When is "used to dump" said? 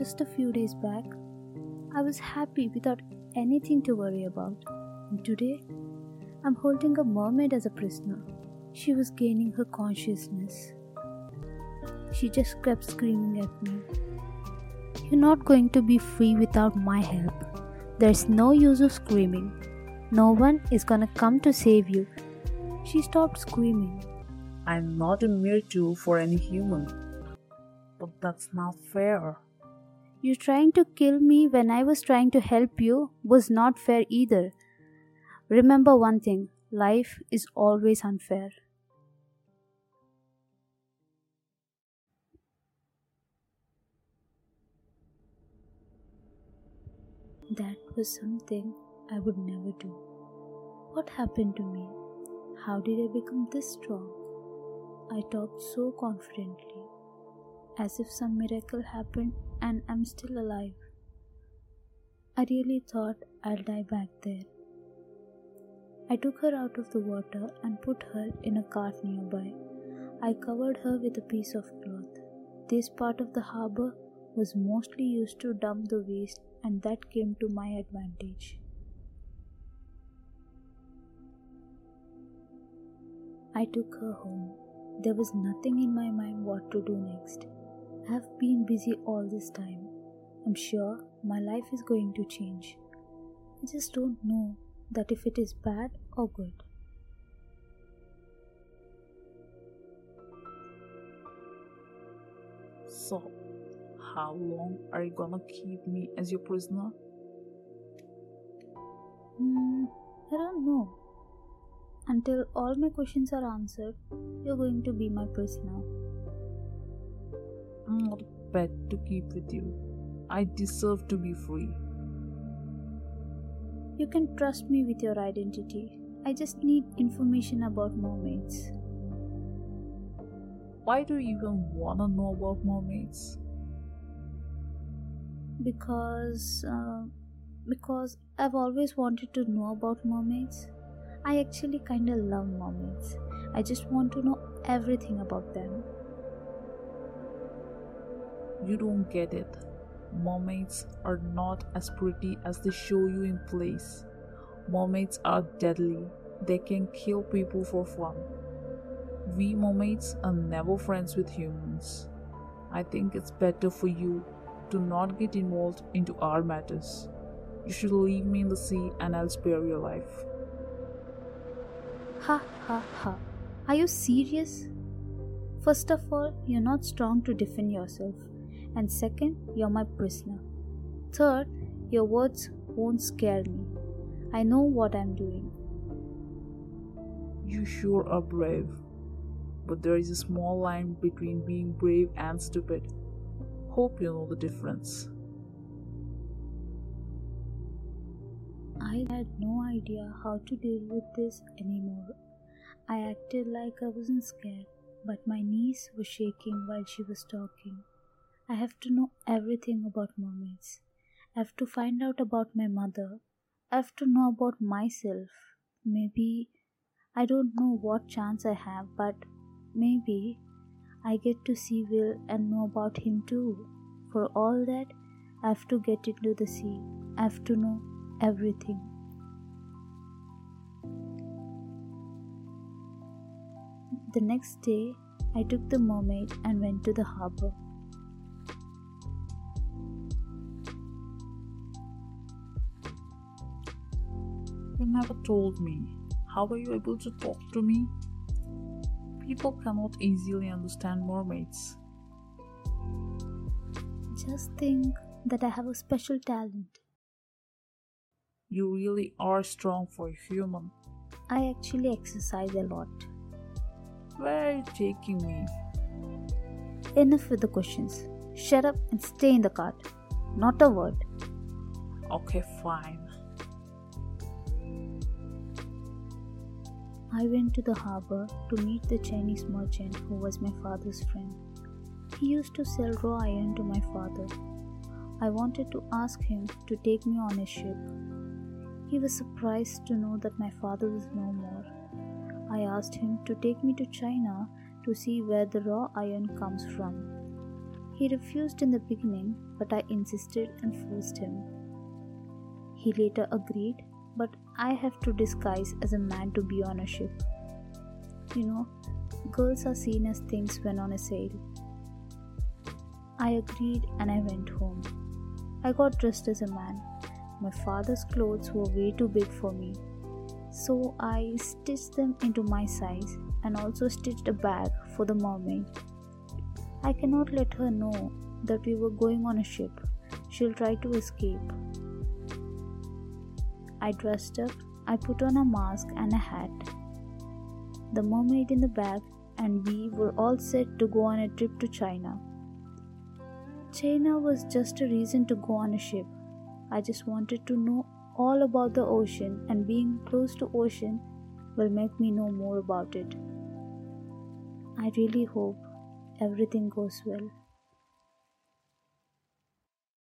75.04-75.88